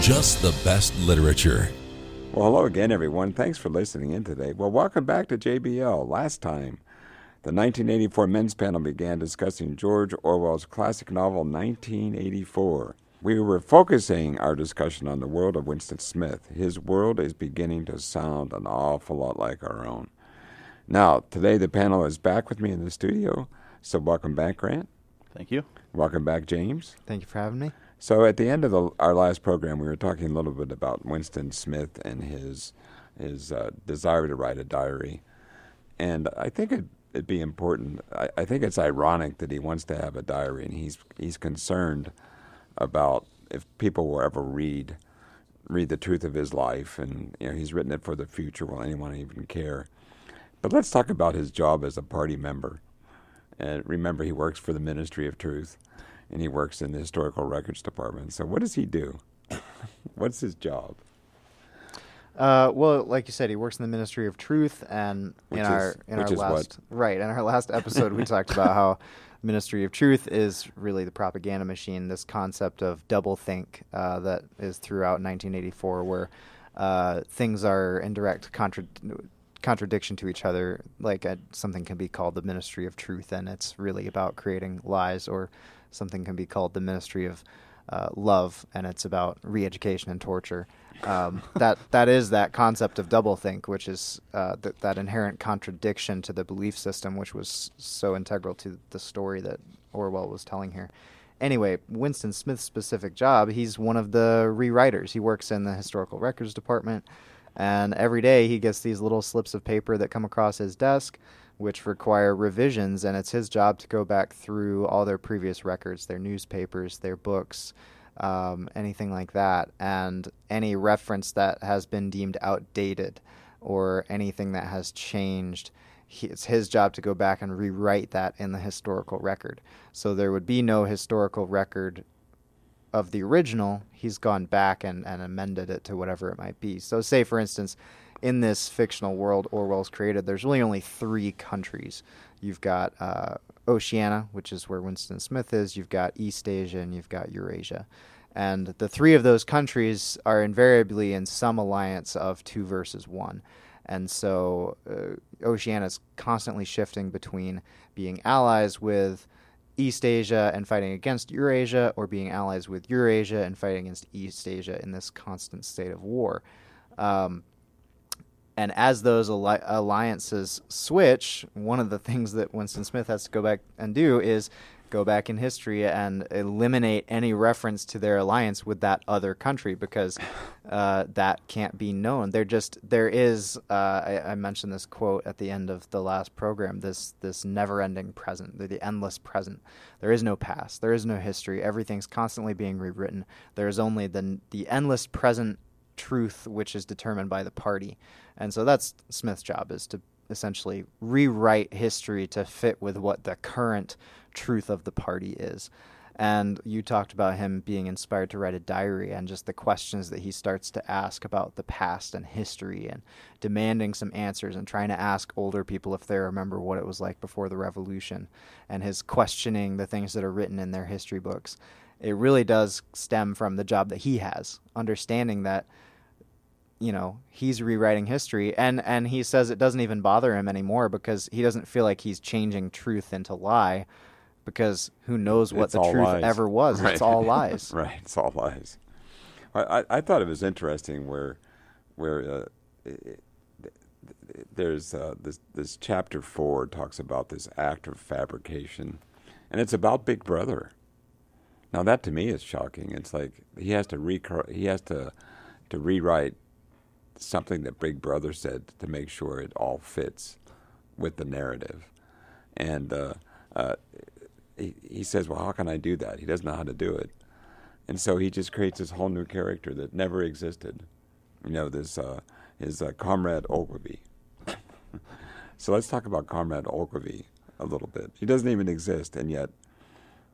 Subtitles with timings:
[0.00, 1.70] Just the Best Literature.
[2.32, 3.32] Well, hello again, everyone.
[3.32, 4.52] Thanks for listening in today.
[4.52, 6.08] Well, welcome back to JBL.
[6.08, 6.78] Last time,
[7.42, 12.96] the 1984 men's panel began discussing George Orwell's classic novel 1984.
[13.22, 16.48] We were focusing our discussion on the world of Winston Smith.
[16.54, 20.10] His world is beginning to sound an awful lot like our own.
[20.86, 23.48] Now, today the panel is back with me in the studio.
[23.80, 24.88] So, welcome back, Grant.
[25.34, 25.64] Thank you.
[25.94, 26.96] Welcome back, James.
[27.06, 27.72] Thank you for having me.
[28.04, 30.70] So at the end of the, our last program, we were talking a little bit
[30.70, 32.74] about Winston Smith and his
[33.18, 35.22] his uh, desire to write a diary,
[35.98, 38.02] and I think it, it'd be important.
[38.12, 41.38] I, I think it's ironic that he wants to have a diary, and he's he's
[41.38, 42.12] concerned
[42.76, 44.98] about if people will ever read
[45.66, 48.66] read the truth of his life, and you know he's written it for the future.
[48.66, 49.88] Will anyone even care?
[50.60, 52.82] But let's talk about his job as a party member.
[53.58, 55.78] And remember, he works for the Ministry of Truth,
[56.34, 58.34] and he works in the Historical Records Department.
[58.34, 59.18] So, what does he do?
[60.16, 60.96] What's his job?
[62.36, 65.64] Uh, well, like you said, he works in the Ministry of Truth, and Which in
[65.66, 66.52] is- our in our is what?
[66.52, 68.98] last right in our last episode, we talked about how
[69.44, 72.08] Ministry of Truth is really the propaganda machine.
[72.08, 76.30] This concept of doublethink uh, that is throughout 1984, where
[76.76, 78.84] uh, things are in direct contra-
[79.64, 80.84] contradiction to each other.
[81.00, 84.80] Like uh, something can be called the Ministry of Truth, and it's really about creating
[84.84, 85.50] lies, or
[85.90, 87.42] something can be called the Ministry of
[87.88, 90.66] uh, Love, and it's about re-education and torture.
[91.02, 96.22] Um, that that is that concept of doublethink, which is uh, th- that inherent contradiction
[96.22, 99.58] to the belief system, which was so integral to the story that
[99.92, 100.90] Orwell was telling here.
[101.40, 105.10] Anyway, Winston Smith's specific job, he's one of the rewriters.
[105.10, 107.04] He works in the historical records department,
[107.56, 111.18] and every day he gets these little slips of paper that come across his desk,
[111.56, 116.06] which require revisions, and it's his job to go back through all their previous records,
[116.06, 117.72] their newspapers, their books,
[118.18, 123.20] um, anything like that, and any reference that has been deemed outdated
[123.60, 125.70] or anything that has changed.
[126.06, 129.60] He, it's his job to go back and rewrite that in the historical record.
[129.92, 132.04] So there would be no historical record
[132.94, 133.82] of the original.
[133.92, 136.78] He's gone back and, and amended it to whatever it might be.
[136.78, 137.76] So, say for instance,
[138.22, 142.04] in this fictional world Orwell's created, there's really only three countries.
[142.40, 143.34] You've got uh,
[143.66, 145.76] Oceania, which is where Winston Smith is.
[145.76, 147.84] You've got Eastasia, and you've got Eurasia.
[148.36, 153.42] And the three of those countries are invariably in some alliance of two versus one.
[153.86, 157.60] And so uh, Oceania is constantly shifting between
[157.94, 159.26] being allies with
[159.76, 164.92] Eastasia and fighting against Eurasia, or being allies with Eurasia and fighting against Eastasia in
[164.92, 166.42] this constant state of war.
[166.96, 167.42] Um,
[168.56, 173.30] and as those alli- alliances switch, one of the things that Winston Smith has to
[173.30, 174.48] go back and do is
[174.90, 179.74] go back in history and eliminate any reference to their alliance with that other country
[179.74, 180.18] because
[180.68, 182.30] uh, that can't be known.
[182.30, 183.58] There just there is.
[183.68, 186.80] Uh, I, I mentioned this quote at the end of the last program.
[186.80, 189.62] This this never-ending present, the, the endless present.
[190.00, 190.80] There is no past.
[190.80, 191.62] There is no history.
[191.62, 193.24] Everything's constantly being rewritten.
[193.54, 195.58] There is only the the endless present
[195.96, 197.96] truth which is determined by the party.
[198.36, 200.00] And so that's Smith's job is to
[200.34, 203.96] essentially rewrite history to fit with what the current
[204.34, 205.70] truth of the party is.
[206.16, 210.10] And you talked about him being inspired to write a diary and just the questions
[210.10, 213.02] that he starts to ask about the past and history and
[213.40, 217.00] demanding some answers and trying to ask older people if they remember what it was
[217.00, 218.28] like before the revolution
[218.68, 221.56] and his questioning the things that are written in their history books.
[222.00, 225.66] It really does stem from the job that he has, understanding that
[226.84, 230.88] you know he's rewriting history and and he says it doesn't even bother him anymore
[230.88, 233.86] because he doesn't feel like he's changing truth into lie
[234.44, 236.22] because who knows what It's the truth lies.
[236.22, 236.92] ever was Right.
[236.92, 238.78] it's all lies right, it's all lies.
[239.54, 241.36] I, I, thought it was interesting where,
[241.94, 242.44] where uh,
[242.84, 243.22] it,
[244.52, 248.98] there's uh, this this chapter four talks about this act of fabrication,
[249.52, 250.72] and it's about Big Brother.
[251.72, 252.90] Now that to me is shocking.
[252.92, 255.12] It's like he has to recur, he has to
[255.70, 256.34] to rewrite
[257.16, 260.38] something that Big Brother said to make sure it all fits
[260.96, 261.84] with the narrative,
[262.56, 263.14] and uh,
[263.56, 263.74] uh,
[264.56, 266.94] he, he says, "Well, how can I do that?" He doesn't know how to do
[266.94, 267.10] it,
[267.88, 270.84] and so he just creates this whole new character that never existed.
[271.44, 272.20] You know, this uh,
[272.58, 274.00] his uh, comrade Ogilvy.
[275.58, 277.26] so let's talk about comrade Ogilvy
[277.58, 278.10] a little bit.
[278.18, 279.50] He doesn't even exist, and yet,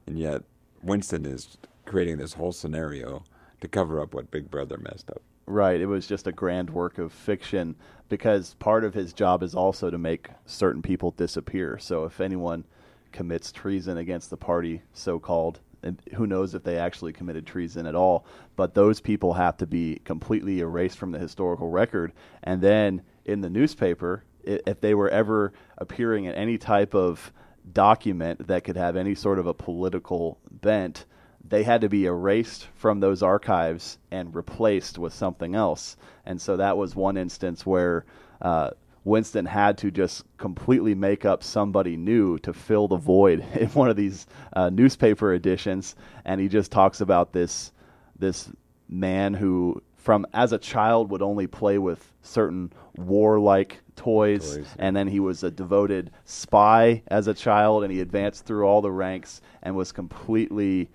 [0.06, 0.42] and yet,
[0.82, 3.24] Winston is creating this whole scenario
[3.60, 5.22] to cover up what Big Brother messed up.
[5.50, 5.80] Right.
[5.80, 7.74] It was just a grand work of fiction
[8.08, 11.76] because part of his job is also to make certain people disappear.
[11.76, 12.62] So if anyone
[13.10, 17.84] commits treason against the party, so called, and who knows if they actually committed treason
[17.86, 22.12] at all, but those people have to be completely erased from the historical record.
[22.44, 27.32] And then in the newspaper, if they were ever appearing in any type of
[27.72, 31.06] document that could have any sort of a political bent,
[31.50, 35.96] they had to be erased from those archives and replaced with something else.
[36.24, 38.06] And so that was one instance where
[38.40, 38.70] uh,
[39.04, 43.90] Winston had to just completely make up somebody new to fill the void in one
[43.90, 45.96] of these uh, newspaper editions.
[46.24, 47.72] And he just talks about this
[48.16, 48.50] this
[48.88, 54.94] man who, from as a child, would only play with certain warlike toys, toys and
[54.94, 58.92] then he was a devoted spy as a child, and he advanced through all the
[58.92, 60.90] ranks and was completely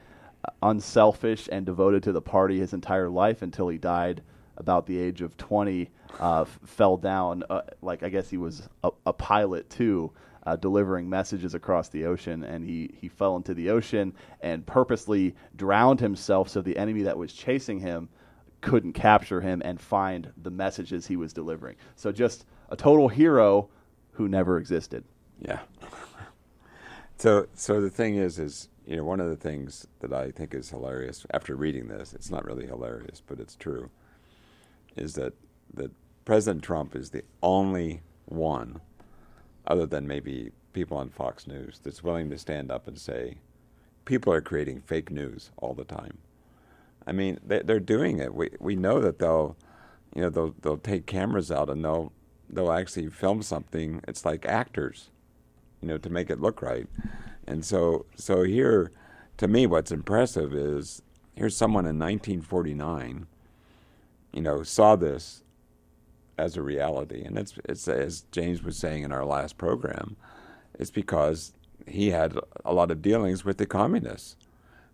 [0.62, 4.21] unselfish and devoted to the party his entire life until he died
[4.57, 5.89] about the age of 20.
[6.19, 10.12] Uh, f- fell down, uh, like I guess he was a, a pilot too,
[10.45, 15.36] uh, delivering messages across the ocean, and he, he fell into the ocean and purposely
[15.56, 18.07] drowned himself so the enemy that was chasing him
[18.62, 21.75] couldn't capture him and find the messages he was delivering.
[21.95, 23.69] So just a total hero
[24.12, 25.03] who never existed.
[25.39, 25.59] Yeah.
[27.18, 30.53] so so the thing is is you know, one of the things that I think
[30.53, 33.89] is hilarious after reading this, it's not really hilarious, but it's true,
[34.95, 35.33] is that
[35.73, 35.91] that
[36.25, 38.81] President Trump is the only one,
[39.67, 43.37] other than maybe people on Fox News, that's willing to stand up and say,
[44.05, 46.19] people are creating fake news all the time.
[47.07, 48.33] I mean, they, they're doing it.
[48.33, 49.55] We we know that they'll,
[50.15, 52.11] you know, they'll they'll take cameras out and they'll
[52.49, 54.01] they'll actually film something.
[54.07, 55.09] It's like actors,
[55.85, 56.87] you know, to make it look right.
[57.45, 58.91] And so, so here,
[59.37, 61.03] to me, what's impressive is
[61.35, 63.27] here's someone in 1949,
[64.33, 65.43] you know, saw this
[66.39, 70.15] as a reality, and it's it's as James was saying in our last program,
[70.79, 71.53] it's because
[71.87, 72.35] he had
[72.65, 74.35] a lot of dealings with the communists,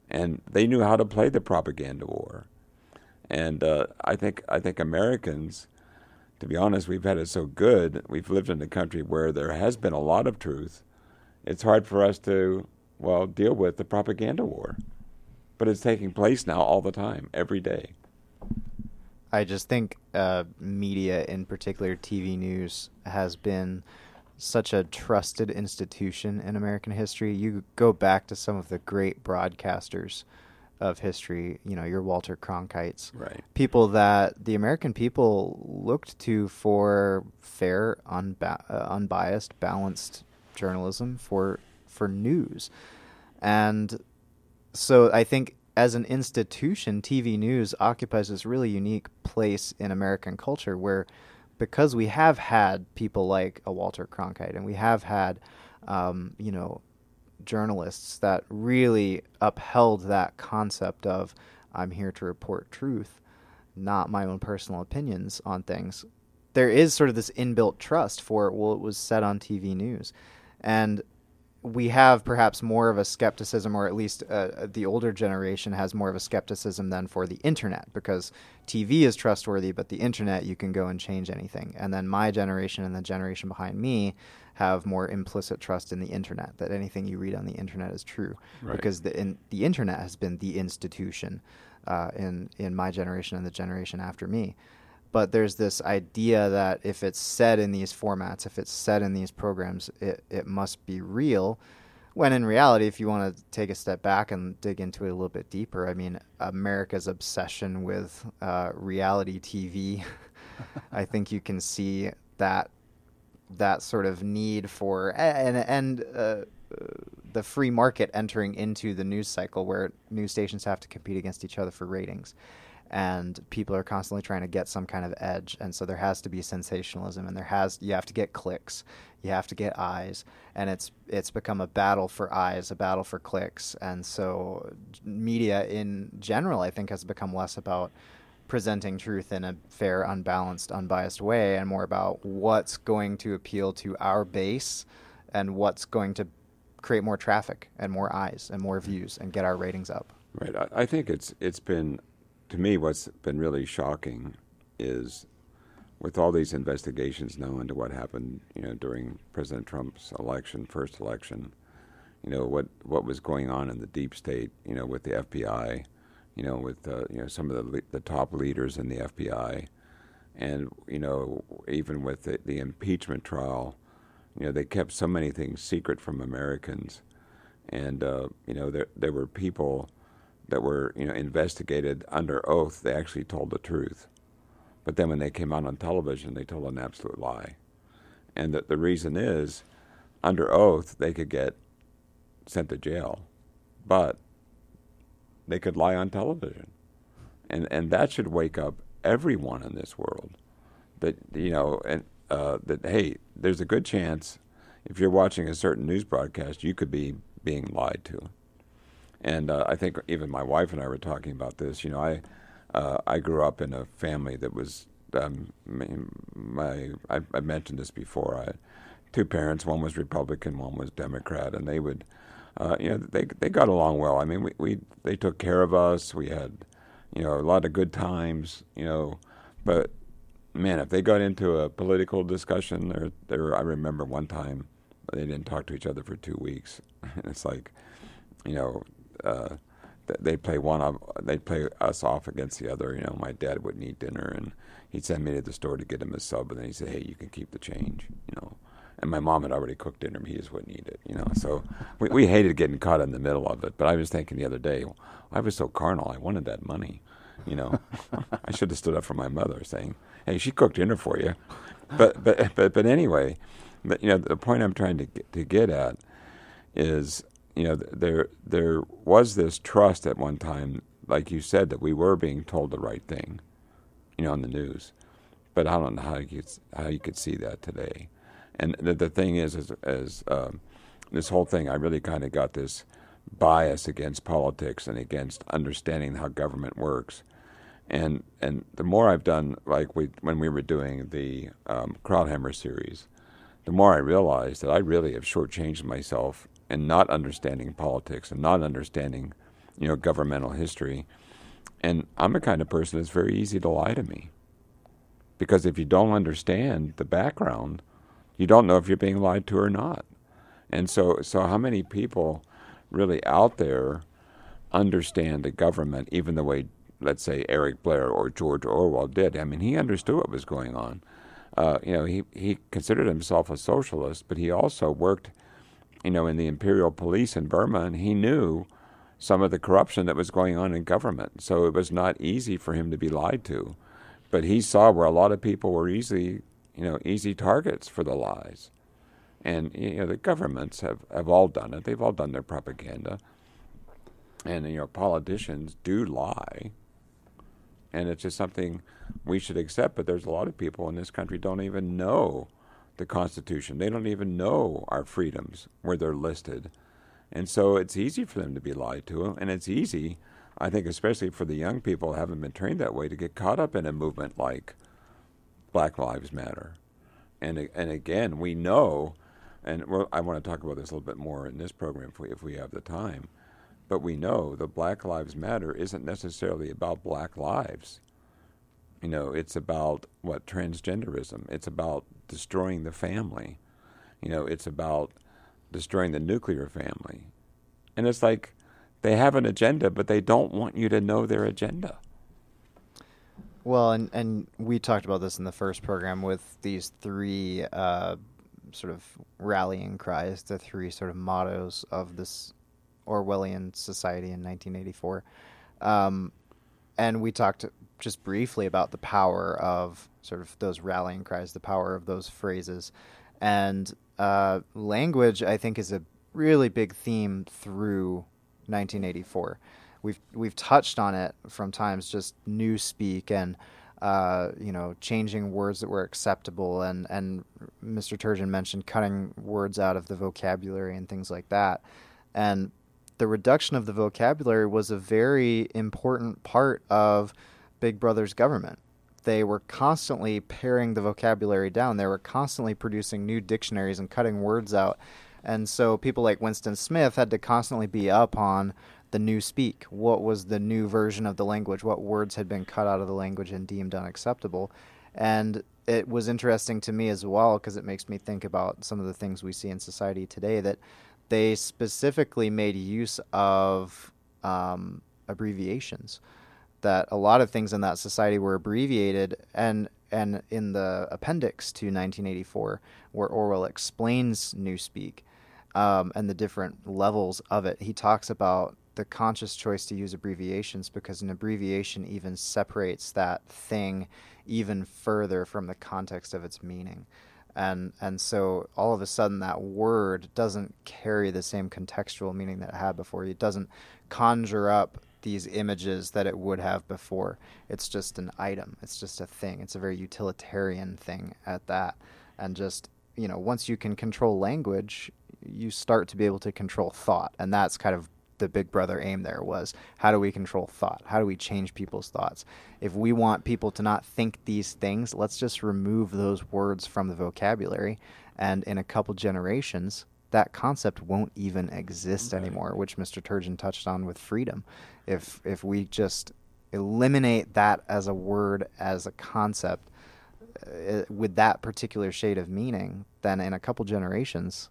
[0.09, 2.47] and they knew how to play the propaganda war,
[3.29, 5.67] and uh, I think I think Americans.
[6.41, 8.03] To be honest, we've had it so good.
[8.09, 10.81] We've lived in a country where there has been a lot of truth,
[11.45, 12.67] it's hard for us to,
[12.97, 14.75] well, deal with the propaganda war.
[15.59, 17.91] But it's taking place now all the time, every day.
[19.31, 23.83] I just think uh, media, in particular TV news, has been
[24.39, 27.35] such a trusted institution in American history.
[27.35, 30.23] You go back to some of the great broadcasters
[30.81, 33.42] of history, you know, your Walter Cronkites, right.
[33.54, 40.24] people that the American people looked to for fair, unba- uh, unbiased, balanced
[40.56, 42.69] journalism for for news,
[43.42, 44.01] and
[44.74, 50.36] so I think as an institution, TV news occupies this really unique place in American
[50.36, 51.06] culture where
[51.57, 55.39] because we have had people like a Walter Cronkite and we have had
[55.88, 56.81] um, you know
[57.45, 61.33] journalists that really upheld that concept of
[61.73, 63.19] I'm here to report truth,
[63.75, 66.05] not my own personal opinions on things.
[66.53, 70.12] There is sort of this inbuilt trust for well, it was said on TV news,
[70.60, 71.01] and
[71.63, 75.74] we have perhaps more of a skepticism, or at least uh, uh, the older generation
[75.74, 78.32] has more of a skepticism than for the internet, because
[78.65, 81.75] TV is trustworthy, but the internet you can go and change anything.
[81.77, 84.15] And then my generation and the generation behind me
[84.56, 88.03] have more implicit trust in the internet that anything you read on the internet is
[88.03, 88.75] true, right.
[88.75, 91.41] because the in, the internet has been the institution
[91.86, 94.56] uh, in in my generation and the generation after me
[95.12, 99.13] but there's this idea that if it's said in these formats, if it's said in
[99.13, 101.60] these programs, it, it must be real.
[102.13, 105.10] When in reality, if you want to take a step back and dig into it
[105.10, 110.03] a little bit deeper, I mean, America's obsession with uh, reality TV,
[110.91, 112.70] I think you can see that
[113.58, 116.46] that sort of need for and and uh,
[117.34, 121.44] the free market entering into the news cycle, where news stations have to compete against
[121.44, 122.34] each other for ratings
[122.91, 126.21] and people are constantly trying to get some kind of edge and so there has
[126.21, 128.83] to be sensationalism and there has you have to get clicks
[129.24, 133.03] you have to get eyes and it's it's become a battle for eyes a battle
[133.03, 134.69] for clicks and so
[135.05, 137.91] media in general i think has become less about
[138.50, 143.71] presenting truth in a fair unbalanced unbiased way and more about what's going to appeal
[143.71, 144.86] to our base
[145.33, 146.27] and what's going to
[146.81, 148.91] create more traffic and more eyes and more hmm.
[148.91, 150.55] views and get our ratings up Right.
[150.55, 152.00] I, I think it's it's been
[152.51, 154.36] to me what's been really shocking
[154.77, 155.25] is
[156.00, 161.00] with all these investigations now into what happened, you know, during President Trump's election, first
[161.00, 161.53] election,
[162.25, 165.12] you know, what what was going on in the deep state, you know, with the
[165.12, 165.86] FBI,
[166.36, 169.67] you know, with uh, you know some of the the top leaders in the FBI,
[170.36, 173.77] and you know even with the, the impeachment trial,
[174.38, 177.01] you know, they kept so many things secret from Americans,
[177.70, 179.89] and uh, you know there there were people
[180.51, 182.81] that were you know investigated under oath.
[182.81, 184.08] They actually told the truth,
[184.84, 187.55] but then when they came out on television, they told an absolute lie,
[188.36, 189.63] and that the reason is,
[190.24, 191.55] under oath they could get
[192.46, 193.22] sent to jail,
[193.88, 194.17] but
[195.48, 196.70] they could lie on television,
[197.50, 200.31] and and that should wake up everyone in this world,
[201.00, 204.38] that you know and uh, that hey, there's a good chance
[204.86, 208.29] if you're watching a certain news broadcast, you could be being lied to.
[209.24, 211.84] And uh, I think even my wife and I were talking about this.
[211.84, 212.22] You know, I
[212.74, 215.51] uh, I grew up in a family that was um,
[216.36, 218.46] my I, I, mentioned this before.
[218.48, 218.54] I
[219.12, 222.04] two parents, one was Republican, one was Democrat, and they would.
[222.58, 224.20] Uh, you know, they they got along well.
[224.20, 226.13] I mean, we, we they took care of us.
[226.13, 226.58] We had,
[227.16, 228.63] you know, a lot of good times.
[228.75, 229.20] You know,
[229.63, 229.92] but
[230.54, 233.56] man, if they got into a political discussion, there, there.
[233.56, 234.68] I remember one time
[235.13, 236.82] they didn't talk to each other for two weeks.
[237.24, 237.72] it's like,
[238.46, 238.84] you know,
[239.24, 239.56] uh,
[240.20, 242.94] they play one of they play us off against the other.
[242.94, 244.51] You know, my dad wouldn't eat dinner, and
[244.90, 246.90] he'd send me to the store to get him a sub, and then he'd say,
[246.90, 248.58] "Hey, you can keep the change." You know,
[249.00, 251.00] and my mom had already cooked dinner, and he just wouldn't eat it.
[251.08, 251.63] You know, so
[252.00, 253.75] we we hated getting caught in the middle of it.
[253.78, 254.98] But I was thinking the other day, well,
[255.32, 256.12] I was so carnal.
[256.13, 257.01] I wanted that money.
[257.46, 257.80] You know,
[258.46, 261.36] I should have stood up for my mother, saying, "Hey, she cooked dinner for you."
[261.98, 263.38] But but but but anyway,
[263.84, 265.98] but you know, the point I'm trying to get, to get at
[266.75, 267.24] is,
[267.55, 271.93] you know, there there was this trust at one time, like you said, that we
[271.93, 273.39] were being told the right thing,
[274.17, 274.93] you know, on the news.
[275.53, 278.08] But I don't know how you could, how you could see that today.
[278.58, 280.62] And the, the thing is, is, um,
[281.12, 282.86] this whole thing, I really kind of got this
[283.38, 287.24] bias against politics and against understanding how government works.
[287.89, 292.55] And and the more I've done, like we when we were doing the um, Krauthammer
[292.55, 293.08] series,
[293.65, 298.42] the more I realized that I really have shortchanged myself in not understanding politics and
[298.42, 299.34] not understanding,
[299.78, 301.06] you know, governmental history.
[301.82, 304.30] And I'm a kind of person that's very easy to lie to me.
[305.38, 307.82] Because if you don't understand the background,
[308.38, 310.06] you don't know if you're being lied to or not.
[310.70, 312.44] And so so how many people
[312.90, 314.04] really out there
[314.72, 316.66] understand the government even the way
[317.01, 319.36] let's say Eric Blair or George Orwell did.
[319.36, 321.01] I mean, he understood what was going on
[321.58, 325.32] uh, you know, he, he considered himself a socialist, but he also worked,
[326.03, 328.65] you know, in the imperial police in Burma, and he knew
[329.20, 331.41] some of the corruption that was going on in government.
[331.41, 333.75] So it was not easy for him to be lied to.
[334.31, 336.41] But he saw where a lot of people were easily,
[336.75, 338.72] you know, easy targets for the lies.
[339.43, 341.84] And you know, the governments have, have all done it.
[341.84, 343.20] They've all done their propaganda.
[344.46, 346.72] And you know, politicians do lie
[347.93, 348.81] and it's just something
[349.25, 349.96] we should accept.
[349.96, 352.48] But there's a lot of people in this country don't even know
[353.01, 353.77] the Constitution.
[353.77, 356.72] They don't even know our freedoms where they're listed,
[357.31, 360.17] and so it's easy for them to be lied to, and it's easy,
[360.58, 363.36] I think, especially for the young people who haven't been trained that way, to get
[363.36, 364.75] caught up in a movement like
[365.74, 366.75] Black Lives Matter,
[367.41, 369.15] and and again, we know,
[369.63, 372.20] and I want to talk about this a little bit more in this program if
[372.20, 373.27] we if we have the time
[373.91, 378.00] but we know the Black Lives Matter isn't necessarily about black lives.
[379.01, 381.50] You know, it's about what transgenderism.
[381.51, 383.59] It's about destroying the family.
[384.21, 385.11] You know, it's about
[385.71, 387.27] destroying the nuclear family.
[387.97, 388.53] And it's like
[389.01, 392.00] they have an agenda, but they don't want you to know their agenda.
[393.63, 398.15] Well, and and we talked about this in the first program with these three uh,
[398.71, 399.05] sort of
[399.38, 402.53] rallying cries, the three sort of mottos of this
[403.05, 405.23] Orwellian society in 1984.
[405.81, 406.31] Um,
[406.98, 407.65] and we talked
[408.00, 412.27] just briefly about the power of sort of those rallying cries, the power of those
[412.27, 412.91] phrases.
[413.39, 416.01] And uh, language, I think, is a
[416.33, 418.25] really big theme through
[418.67, 419.60] 1984.
[420.03, 423.55] We've we've touched on it from times, just Newspeak and
[424.01, 427.45] uh, you know changing words that were acceptable, and and
[427.83, 428.17] Mr.
[428.17, 431.81] Turgeon mentioned cutting words out of the vocabulary and things like that.
[432.33, 432.71] And
[433.22, 437.36] the reduction of the vocabulary was a very important part of
[437.80, 438.80] Big Brother's government.
[439.25, 441.98] They were constantly paring the vocabulary down.
[441.98, 444.98] They were constantly producing new dictionaries and cutting words out
[445.44, 448.74] And so people like Winston Smith had to constantly be up on
[449.12, 449.84] the Newspeak.
[449.92, 451.84] What was the new version of the language?
[451.84, 454.72] What words had been cut out of the language and deemed unacceptable?
[455.13, 459.00] And it was interesting to me as well because it makes me think about some
[459.00, 460.80] of the things we see in society today that
[461.31, 464.11] they specifically made use of
[464.43, 466.19] um, abbreviations.
[466.81, 471.71] That a lot of things in that society were abbreviated, and and in the appendix
[471.73, 472.81] to 1984,
[473.13, 475.19] where Orwell explains Newspeak
[475.73, 480.13] um, and the different levels of it, he talks about the conscious choice to use
[480.13, 484.09] abbreviations because an abbreviation even separates that thing
[484.45, 487.05] even further from the context of its meaning.
[487.55, 492.60] And and so all of a sudden that word doesn't carry the same contextual meaning
[492.60, 493.25] that it had before.
[493.25, 493.70] It doesn't
[494.10, 497.38] conjure up these images that it would have before.
[497.70, 498.77] It's just an item.
[498.81, 499.62] It's just a thing.
[499.62, 501.96] It's a very utilitarian thing at that.
[502.38, 505.12] And just, you know, once you can control language,
[505.46, 507.34] you start to be able to control thought.
[507.39, 508.10] And that's kind of
[508.41, 511.01] the big brother aim there was how do we control thought?
[511.05, 512.43] How do we change people's thoughts?
[512.81, 517.07] If we want people to not think these things, let's just remove those words from
[517.07, 518.00] the vocabulary.
[518.38, 523.21] And in a couple generations, that concept won't even exist anymore, which Mr.
[523.21, 524.63] Turgeon touched on with freedom.
[525.07, 526.33] If if we just
[526.71, 529.89] eliminate that as a word, as a concept,
[530.65, 534.69] uh, with that particular shade of meaning, then in a couple generations,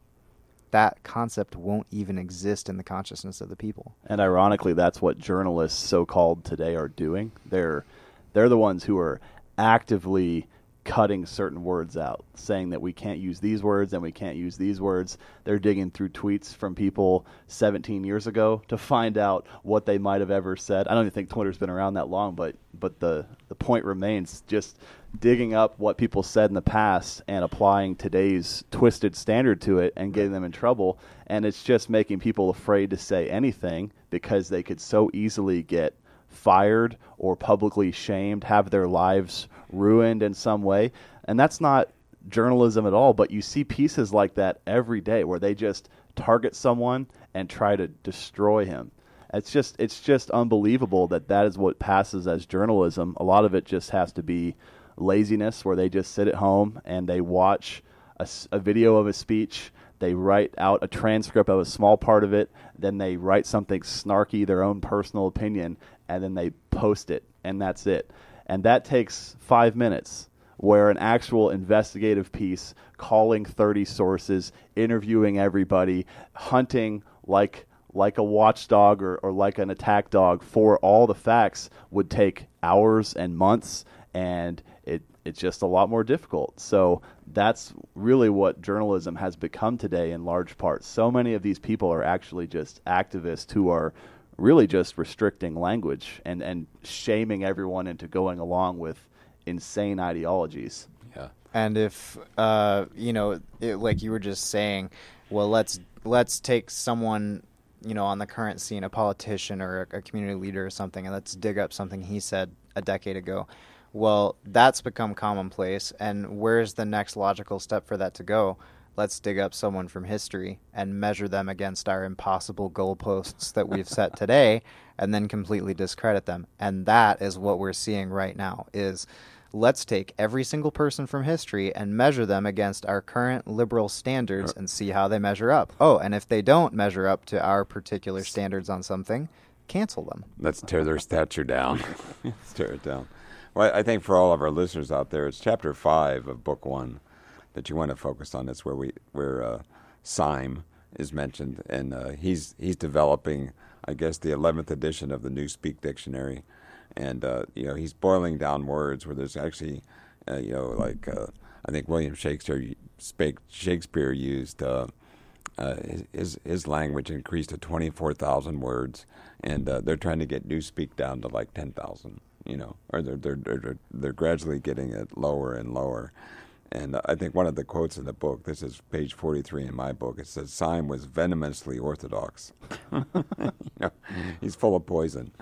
[0.70, 3.94] that concept won't even exist in the consciousness of the people.
[4.06, 7.32] And ironically, that's what journalists, so called today, are doing.
[7.46, 7.84] They're
[8.32, 9.20] they're the ones who are
[9.58, 10.46] actively
[10.90, 14.56] cutting certain words out, saying that we can't use these words and we can't use
[14.56, 15.18] these words.
[15.44, 20.20] They're digging through tweets from people 17 years ago to find out what they might
[20.20, 20.88] have ever said.
[20.88, 24.42] I don't even think Twitter's been around that long, but but the the point remains
[24.48, 24.78] just
[25.20, 29.92] digging up what people said in the past and applying today's twisted standard to it
[29.96, 34.48] and getting them in trouble and it's just making people afraid to say anything because
[34.48, 35.94] they could so easily get
[36.30, 40.92] fired or publicly shamed, have their lives ruined in some way.
[41.24, 41.90] And that's not
[42.28, 46.54] journalism at all, but you see pieces like that every day where they just target
[46.54, 48.90] someone and try to destroy him.
[49.32, 53.16] It's just it's just unbelievable that that is what passes as journalism.
[53.18, 54.56] A lot of it just has to be
[54.96, 57.82] laziness where they just sit at home and they watch
[58.18, 62.24] a, a video of a speech they write out a transcript of a small part
[62.24, 65.76] of it, then they write something snarky, their own personal opinion,
[66.08, 68.10] and then they post it, and that's it.
[68.46, 70.26] And that takes five minutes.
[70.56, 79.02] Where an actual investigative piece, calling 30 sources, interviewing everybody, hunting like like a watchdog
[79.02, 83.84] or, or like an attack dog for all the facts would take hours and months
[84.14, 84.62] and
[85.24, 86.58] it's just a lot more difficult.
[86.58, 90.84] So that's really what journalism has become today in large part.
[90.84, 93.92] So many of these people are actually just activists who are
[94.38, 99.06] really just restricting language and, and shaming everyone into going along with
[99.46, 100.88] insane ideologies.
[101.14, 101.28] Yeah.
[101.52, 104.90] And if uh, you know, it, like you were just saying,
[105.28, 107.42] well, let's let's take someone
[107.84, 111.06] you know on the current scene, a politician or a, a community leader or something,
[111.06, 113.46] and let's dig up something he said a decade ago.
[113.92, 118.56] Well, that's become commonplace, and where's the next logical step for that to go?
[118.96, 123.88] let's dig up someone from history and measure them against our impossible goalposts that we've
[123.88, 124.62] set today
[124.98, 126.46] and then completely discredit them.
[126.58, 129.06] And that is what we're seeing right now is
[129.52, 134.52] let's take every single person from history and measure them against our current liberal standards
[134.52, 134.54] uh.
[134.58, 135.72] and see how they measure up.
[135.80, 139.28] Oh and if they don't measure up to our particular standards on something
[139.66, 140.24] cancel them.
[140.38, 141.80] Let's tear their stature down.
[142.24, 143.06] Let's tear it down
[143.54, 146.64] well i think for all of our listeners out there it's chapter 5 of book
[146.64, 147.00] 1
[147.54, 148.46] that you want to focus on.
[148.46, 149.62] That's where we where uh,
[150.02, 150.64] Syme
[150.98, 153.52] is mentioned, and uh, he's he's developing,
[153.84, 156.42] I guess, the eleventh edition of the Newspeak Dictionary,
[156.96, 159.82] and uh, you know he's boiling down words where there's actually,
[160.28, 161.26] uh, you know, like uh,
[161.66, 162.74] I think William Shakespeare
[163.48, 164.62] Shakespeare used.
[164.62, 164.88] Uh,
[165.58, 165.76] uh,
[166.12, 169.04] his his language increased to twenty four thousand words,
[169.42, 172.20] and uh, they're trying to get Newspeak down to like ten thousand.
[172.46, 176.12] You know, or they're, they're they're they're gradually getting it lower and lower.
[176.72, 179.74] And I think one of the quotes in the book, this is page 43 in
[179.74, 182.52] my book, it says, Syme was venomously orthodox.
[182.92, 183.90] you know,
[184.40, 185.32] he's full of poison.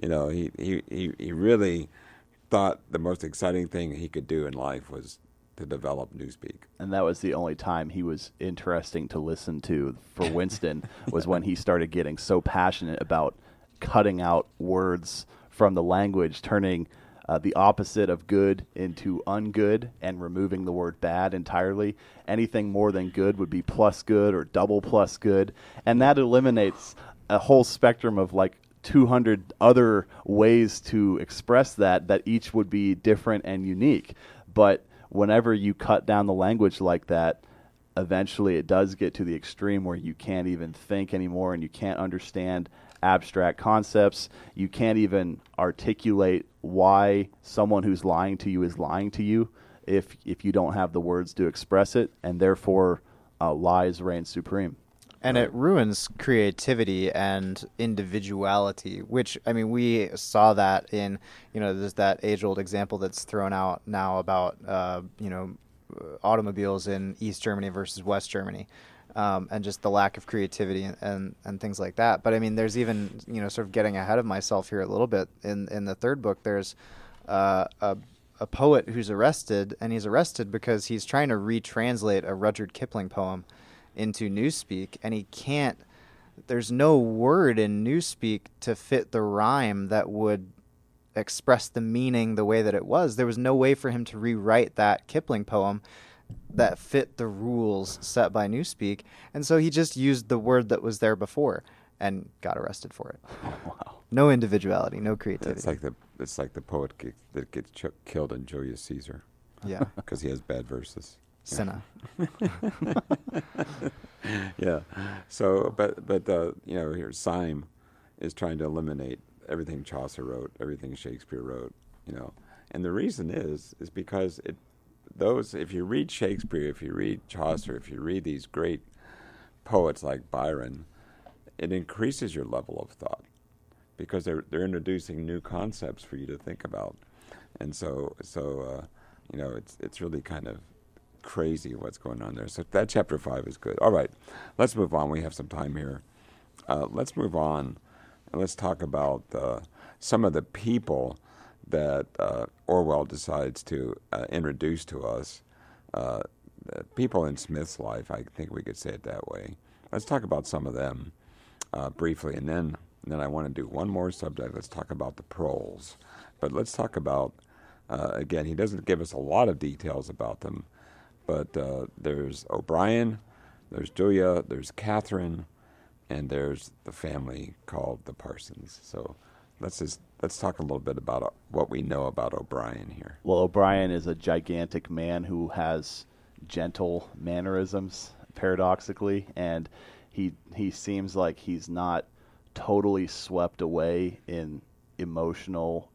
[0.00, 1.88] You know, he, he, he, he really
[2.50, 5.18] thought the most exciting thing he could do in life was
[5.56, 6.56] to develop Newspeak.
[6.78, 11.26] And that was the only time he was interesting to listen to for Winston was
[11.26, 13.36] when he started getting so passionate about
[13.80, 16.88] cutting out words from the language, turning
[17.28, 21.96] uh, the opposite of good into ungood and removing the word bad entirely.
[22.28, 25.54] Anything more than good would be plus good or double plus good.
[25.86, 26.94] And that eliminates
[27.30, 32.94] a whole spectrum of like 200 other ways to express that, that each would be
[32.94, 34.14] different and unique.
[34.52, 37.42] But whenever you cut down the language like that,
[37.96, 41.68] eventually it does get to the extreme where you can't even think anymore and you
[41.68, 42.68] can't understand
[43.04, 44.28] abstract concepts.
[44.54, 49.50] You can't even articulate why someone who's lying to you is lying to you
[49.86, 53.02] if if you don't have the words to express it, and therefore
[53.40, 54.76] uh, lies reign supreme.
[55.20, 61.18] And it ruins creativity and individuality, which I mean, we saw that in
[61.52, 65.56] you know there's that age-old example that's thrown out now about uh, you know
[66.22, 68.66] automobiles in East Germany versus West Germany
[69.16, 72.22] um, and just the lack of creativity and, and, and things like that.
[72.22, 74.86] But I mean, there's even you know sort of getting ahead of myself here a
[74.86, 75.28] little bit.
[75.42, 76.74] In in the third book, there's
[77.28, 77.96] uh, a
[78.40, 83.08] a poet who's arrested, and he's arrested because he's trying to retranslate a Rudyard Kipling
[83.08, 83.44] poem
[83.94, 85.78] into Newspeak, and he can't.
[86.48, 90.50] There's no word in Newspeak to fit the rhyme that would
[91.14, 93.14] express the meaning the way that it was.
[93.14, 95.80] There was no way for him to rewrite that Kipling poem
[96.54, 99.00] that fit the rules set by Newspeak,
[99.32, 101.64] and so he just used the word that was there before
[102.00, 103.20] and got arrested for it.
[103.66, 103.96] wow.
[104.10, 105.58] No individuality, no creativity.
[105.58, 109.24] It's like the it's like the poet ge- that gets ch- killed in Julius Caesar
[109.66, 111.18] yeah, because he has bad verses.
[111.44, 111.82] Cinna.
[114.56, 114.80] yeah.
[115.28, 117.66] So, but but uh, you know, here Syme
[118.18, 121.74] is trying to eliminate everything Chaucer wrote, everything Shakespeare wrote.
[122.06, 122.32] You know,
[122.70, 124.56] and the reason is is because it
[125.14, 128.80] those if you read Shakespeare, if you read Chaucer, if you read these great
[129.64, 130.84] poets like Byron,
[131.58, 133.24] it increases your level of thought
[133.96, 136.96] because they're they're introducing new concepts for you to think about,
[137.60, 138.86] and so so uh,
[139.32, 140.58] you know it's it's really kind of
[141.22, 142.48] crazy what's going on there.
[142.48, 143.78] So that chapter five is good.
[143.80, 144.10] All right,
[144.58, 145.10] let's move on.
[145.10, 146.02] We have some time here.
[146.68, 147.76] Uh, let's move on
[148.32, 149.60] and let's talk about uh,
[150.00, 151.18] some of the people
[151.68, 155.42] that uh, Orwell decides to uh, introduce to us.
[155.92, 156.22] Uh,
[156.94, 159.56] people in Smith's life, I think we could say it that way.
[159.92, 161.12] Let's talk about some of them
[161.72, 164.54] uh, briefly, and then and then I want to do one more subject.
[164.54, 165.98] Let's talk about the proles,
[166.40, 167.34] but let's talk about
[167.90, 168.46] uh, again.
[168.46, 170.64] He doesn't give us a lot of details about them,
[171.26, 173.18] but uh, there's O'Brien,
[173.70, 175.46] there's Julia, there's Catherine,
[176.08, 178.80] and there's the family called the Parsons.
[178.82, 179.16] So
[179.60, 183.18] let's just let's talk a little bit about uh, what we know about O'Brien here.
[183.24, 186.06] Well, O'Brien is a gigantic man who has
[186.48, 189.68] gentle mannerisms, paradoxically, and
[190.08, 192.06] he he seems like he's not
[192.54, 194.62] totally swept away in
[194.96, 195.90] emotional,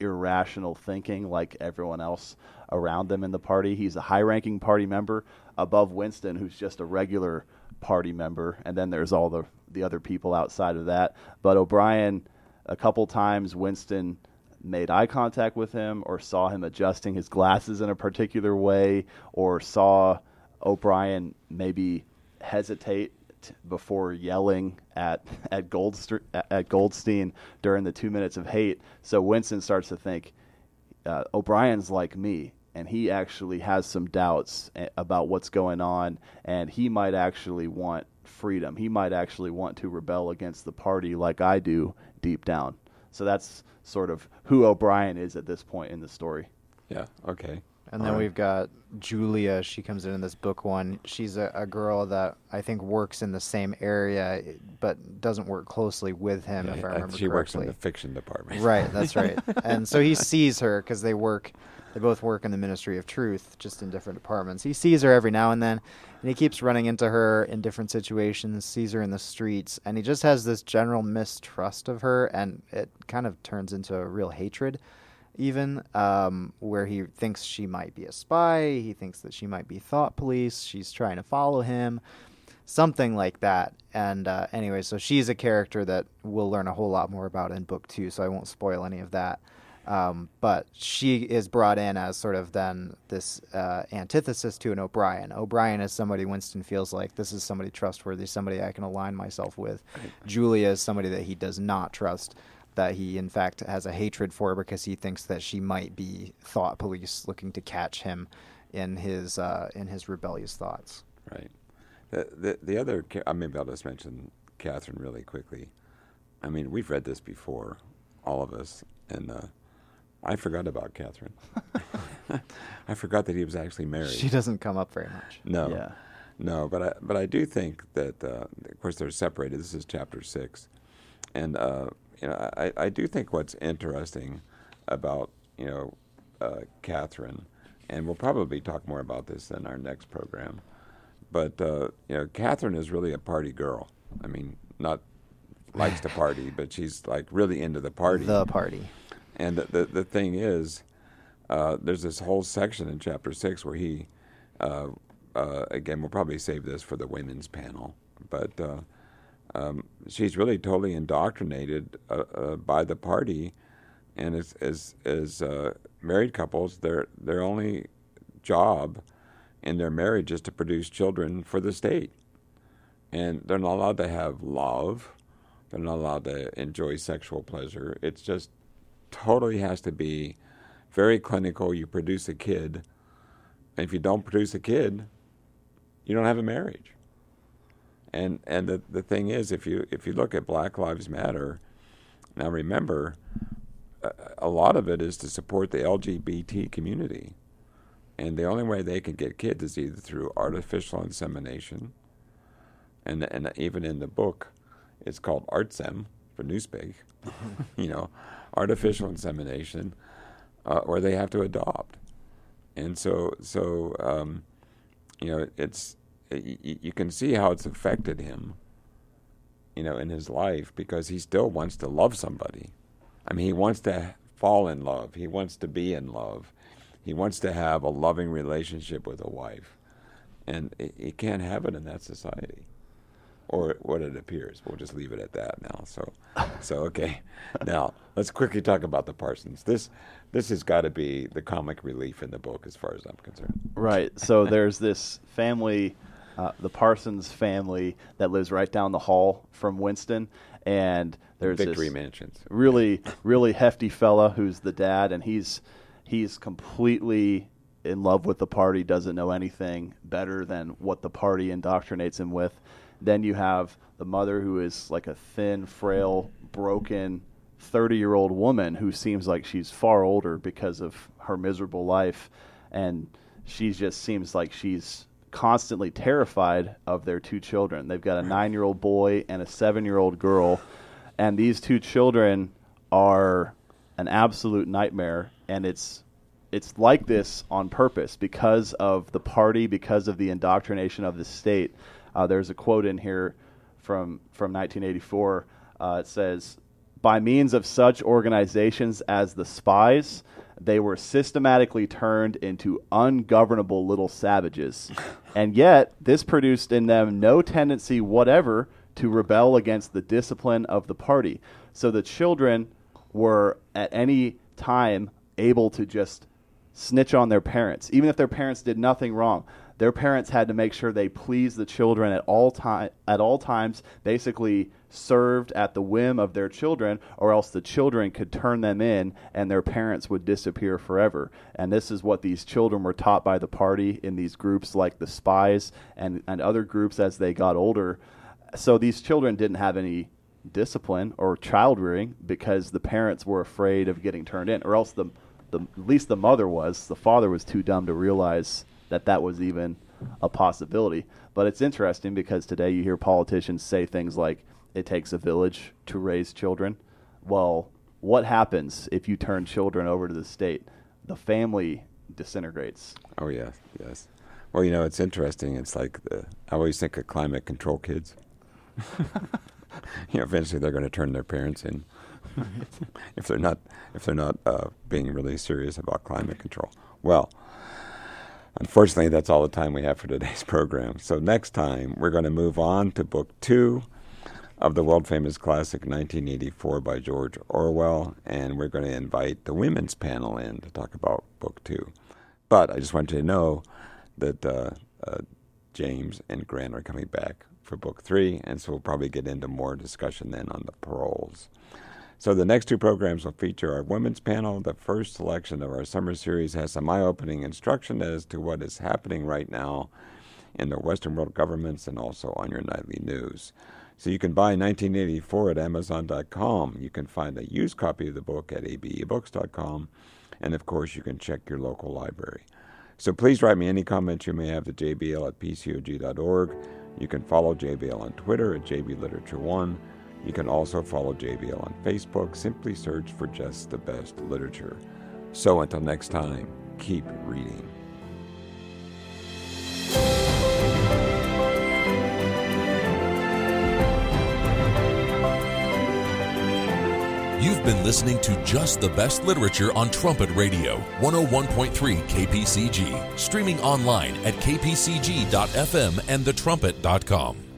[0.00, 2.36] irrational thinking like everyone else
[2.72, 3.74] around them in the party.
[3.74, 5.26] He's a high-ranking party member
[5.58, 7.44] above Winston, who's just a regular
[7.82, 11.16] party member, and then there's all the the other people outside of that.
[11.42, 12.26] But O'Brien,
[12.66, 14.16] a couple times, Winston
[14.62, 19.04] made eye contact with him or saw him adjusting his glasses in a particular way
[19.32, 20.18] or saw
[20.64, 22.04] O'Brien maybe
[22.40, 23.12] hesitate
[23.68, 25.66] before yelling at at,
[26.50, 28.80] at Goldstein during the two minutes of hate.
[29.02, 30.32] So Winston starts to think
[31.04, 36.18] uh, O'Brien's like me, and he actually has some doubts a- about what's going on,
[36.44, 38.76] and he might actually want freedom.
[38.76, 42.74] He might actually want to rebel against the party like I do deep down.
[43.10, 46.48] So that's sort of who O'Brien is at this point in the story.
[46.88, 47.06] Yeah.
[47.28, 47.60] Okay.
[47.92, 48.24] And then All right.
[48.24, 49.62] we've got Julia.
[49.62, 50.98] She comes in in this book one.
[51.04, 54.42] She's a, a girl that I think works in the same area,
[54.80, 58.62] but doesn't work closely with him, if I remember she works in the fiction department.
[58.62, 59.38] Right, that's right.
[59.64, 61.52] and so he sees her because they work,
[61.94, 64.64] they both work in the Ministry of Truth, just in different departments.
[64.64, 65.80] He sees her every now and then,
[66.20, 69.96] and he keeps running into her in different situations, sees her in the streets, and
[69.96, 74.04] he just has this general mistrust of her, and it kind of turns into a
[74.04, 74.80] real hatred,
[75.36, 79.68] even, um, where he thinks she might be a spy, he thinks that she might
[79.68, 82.00] be thought police, she's trying to follow him
[82.66, 83.74] something like that.
[83.92, 87.52] And uh, anyway, so she's a character that we'll learn a whole lot more about
[87.52, 89.40] in book two, so I won't spoil any of that.
[89.86, 94.78] Um, but she is brought in as sort of then this uh, antithesis to an
[94.78, 95.32] O'Brien.
[95.32, 99.58] O'Brien is somebody Winston feels like this is somebody trustworthy, somebody I can align myself
[99.58, 99.82] with.
[100.26, 102.34] Julia is somebody that he does not trust,
[102.76, 106.32] that he in fact has a hatred for because he thinks that she might be
[106.40, 108.26] thought police looking to catch him
[108.72, 111.04] in his uh, in his rebellious thoughts.
[111.30, 111.50] Right.
[112.10, 115.68] The the the other I maybe I'll just mention Catherine really quickly.
[116.42, 117.78] I mean, we've read this before,
[118.24, 119.46] all of us, and uh,
[120.24, 121.32] I forgot about Catherine.
[122.88, 124.10] I forgot that he was actually married.
[124.10, 125.40] She doesn't come up very much.
[125.44, 125.92] No, Yeah.
[126.38, 129.58] no, but I but I do think that uh, of course they're separated.
[129.60, 130.68] This is chapter six,
[131.34, 131.86] and uh,
[132.20, 134.40] you know I, I do think what's interesting
[134.88, 135.94] about you know
[136.40, 137.46] uh, Catherine,
[137.88, 140.60] and we'll probably talk more about this in our next program,
[141.30, 143.88] but uh, you know Catherine is really a party girl.
[144.22, 145.00] I mean, not
[145.74, 148.24] likes to party, but she's like really into the party.
[148.24, 148.86] The party.
[149.36, 150.82] And the the, the thing is,
[151.50, 154.06] uh, there's this whole section in chapter six where he,
[154.60, 154.88] uh,
[155.34, 157.94] uh, again, we'll probably save this for the women's panel,
[158.30, 158.80] but uh,
[159.54, 163.52] um, she's really totally indoctrinated uh, uh, by the party,
[164.16, 165.42] and as as as
[166.00, 167.86] married couples, their their only
[168.42, 169.00] job
[169.62, 172.12] in their marriage is to produce children for the state,
[173.10, 175.10] and they're not allowed to have love.
[175.70, 177.96] They're not allowed to enjoy sexual pleasure.
[178.00, 178.50] It's just
[179.14, 180.36] totally has to be
[180.90, 181.72] very clinical.
[181.72, 182.82] You produce a kid,
[183.76, 185.06] and if you don't produce a kid,
[186.04, 186.92] you don't have a marriage.
[188.12, 191.60] And and the the thing is, if you if you look at Black Lives Matter,
[192.36, 193.16] now remember,
[194.02, 197.36] a, a lot of it is to support the LGBT community,
[198.18, 201.92] and the only way they can get kids is either through artificial insemination.
[203.06, 204.48] And and even in the book,
[205.06, 206.94] it's called ArtSem for Newspeak.
[207.76, 208.10] you know,
[208.56, 209.94] artificial insemination,
[210.66, 211.96] uh, or they have to adopt.
[212.76, 214.44] And so, so um,
[215.20, 215.96] you know, it's
[216.30, 218.54] you can see how it's affected him.
[219.76, 222.70] You know, in his life because he still wants to love somebody.
[223.26, 225.16] I mean, he wants to fall in love.
[225.16, 226.52] He wants to be in love.
[227.04, 229.76] He wants to have a loving relationship with a wife,
[230.46, 232.66] and he can't have it in that society
[233.48, 234.62] or what it appears.
[234.64, 235.84] We'll just leave it at that now.
[235.84, 236.12] So,
[236.60, 237.20] so okay.
[237.66, 239.62] Now let's quickly talk about the Parsons.
[239.62, 239.90] This
[240.32, 243.16] this has got to be the comic relief in the book, as far as I'm
[243.22, 243.58] concerned.
[243.74, 244.18] Right.
[244.18, 245.96] So there's this family,
[246.36, 250.28] uh, the Parsons family, that lives right down the hall from Winston,
[250.66, 252.40] and there's Victory this Mansions.
[252.50, 255.60] really, really hefty fella who's the dad, and he's
[256.04, 257.48] he's completely
[257.84, 262.30] in love with the party, doesn't know anything better than what the party indoctrinates him
[262.30, 262.58] with.
[263.04, 267.22] Then you have the mother who is like a thin, frail, broken
[267.58, 272.30] 30 year old woman who seems like she's far older because of her miserable life.
[272.70, 273.08] And
[273.44, 277.88] she just seems like she's constantly terrified of their two children.
[277.88, 280.60] They've got a nine year old boy and a seven year old girl.
[281.18, 282.52] And these two children
[282.92, 283.54] are
[283.98, 285.30] an absolute nightmare.
[285.48, 286.03] And it's
[286.54, 291.24] it's like this on purpose because of the party, because of the indoctrination of the
[291.24, 291.74] state.
[292.14, 293.34] Uh, there's a quote in here
[293.78, 295.46] from from 1984.
[295.80, 296.56] Uh, it says,
[297.02, 300.22] "By means of such organizations as the spies,
[300.60, 304.92] they were systematically turned into ungovernable little savages,
[305.34, 310.86] and yet this produced in them no tendency whatever to rebel against the discipline of
[310.86, 311.40] the party.
[311.72, 312.68] So the children
[313.12, 316.28] were at any time able to just
[316.74, 319.44] snitch on their parents, even if their parents did nothing wrong.
[319.78, 323.38] Their parents had to make sure they pleased the children at all time at all
[323.38, 328.60] times, basically served at the whim of their children, or else the children could turn
[328.60, 331.30] them in and their parents would disappear forever.
[331.54, 334.98] And this is what these children were taught by the party in these groups like
[334.98, 337.98] the spies and, and other groups as they got older.
[338.54, 340.08] So these children didn't have any
[340.52, 344.92] discipline or child rearing because the parents were afraid of getting turned in, or else
[344.92, 345.06] the,
[345.54, 346.88] the at least the mother was.
[346.88, 349.76] The father was too dumb to realize that that was even
[350.20, 351.06] a possibility.
[351.32, 355.72] But it's interesting because today you hear politicians say things like it takes a village
[355.86, 356.76] to raise children.
[357.22, 357.68] Well,
[358.00, 360.62] what happens if you turn children over to the state?
[361.06, 362.94] The family disintegrates.
[363.18, 364.08] Oh yes, yes.
[364.52, 365.56] Well, you know, it's interesting.
[365.56, 368.14] It's like the, I always think of climate control kids.
[368.98, 371.84] you know, eventually they're going to turn their parents in
[373.16, 373.58] if they're not
[373.94, 376.70] if they're not uh, being really serious about climate control.
[377.02, 377.30] Well,
[378.60, 380.98] unfortunately, that's all the time we have for today's program.
[380.98, 383.82] So next time we're going to move on to book two
[384.58, 389.54] of the world famous classic 1984 by George Orwell, and we're going to invite the
[389.54, 391.92] women's panel in to talk about book two.
[392.48, 393.62] But I just want you to know
[394.16, 394.70] that uh,
[395.06, 395.18] uh,
[395.72, 399.48] James and Grant are coming back for book three, and so we'll probably get into
[399.48, 401.48] more discussion then on the proles.
[402.24, 404.58] So the next two programs will feature our women's panel.
[404.58, 408.78] The first selection of our summer series has some eye-opening instruction as to what is
[408.78, 409.90] happening right now
[410.58, 413.52] in the Western world governments and also on your nightly news.
[413.98, 416.78] So you can buy 1984 at Amazon.com.
[416.80, 419.90] You can find a used copy of the book at abebooks.com.
[420.40, 422.44] And of course, you can check your local library.
[422.96, 426.56] So please write me any comments you may have to jbl at pcog.org.
[426.98, 429.76] You can follow JBL on Twitter at jbliterature1.
[430.24, 432.34] You can also follow JBL on Facebook.
[432.34, 434.76] Simply search for just the best literature.
[435.32, 437.68] So until next time, keep reading.
[447.40, 454.14] You've been listening to Just the Best Literature on Trumpet Radio, 101.3 KPCG, streaming online
[454.24, 457.53] at kpcg.fm and thetrumpet.com.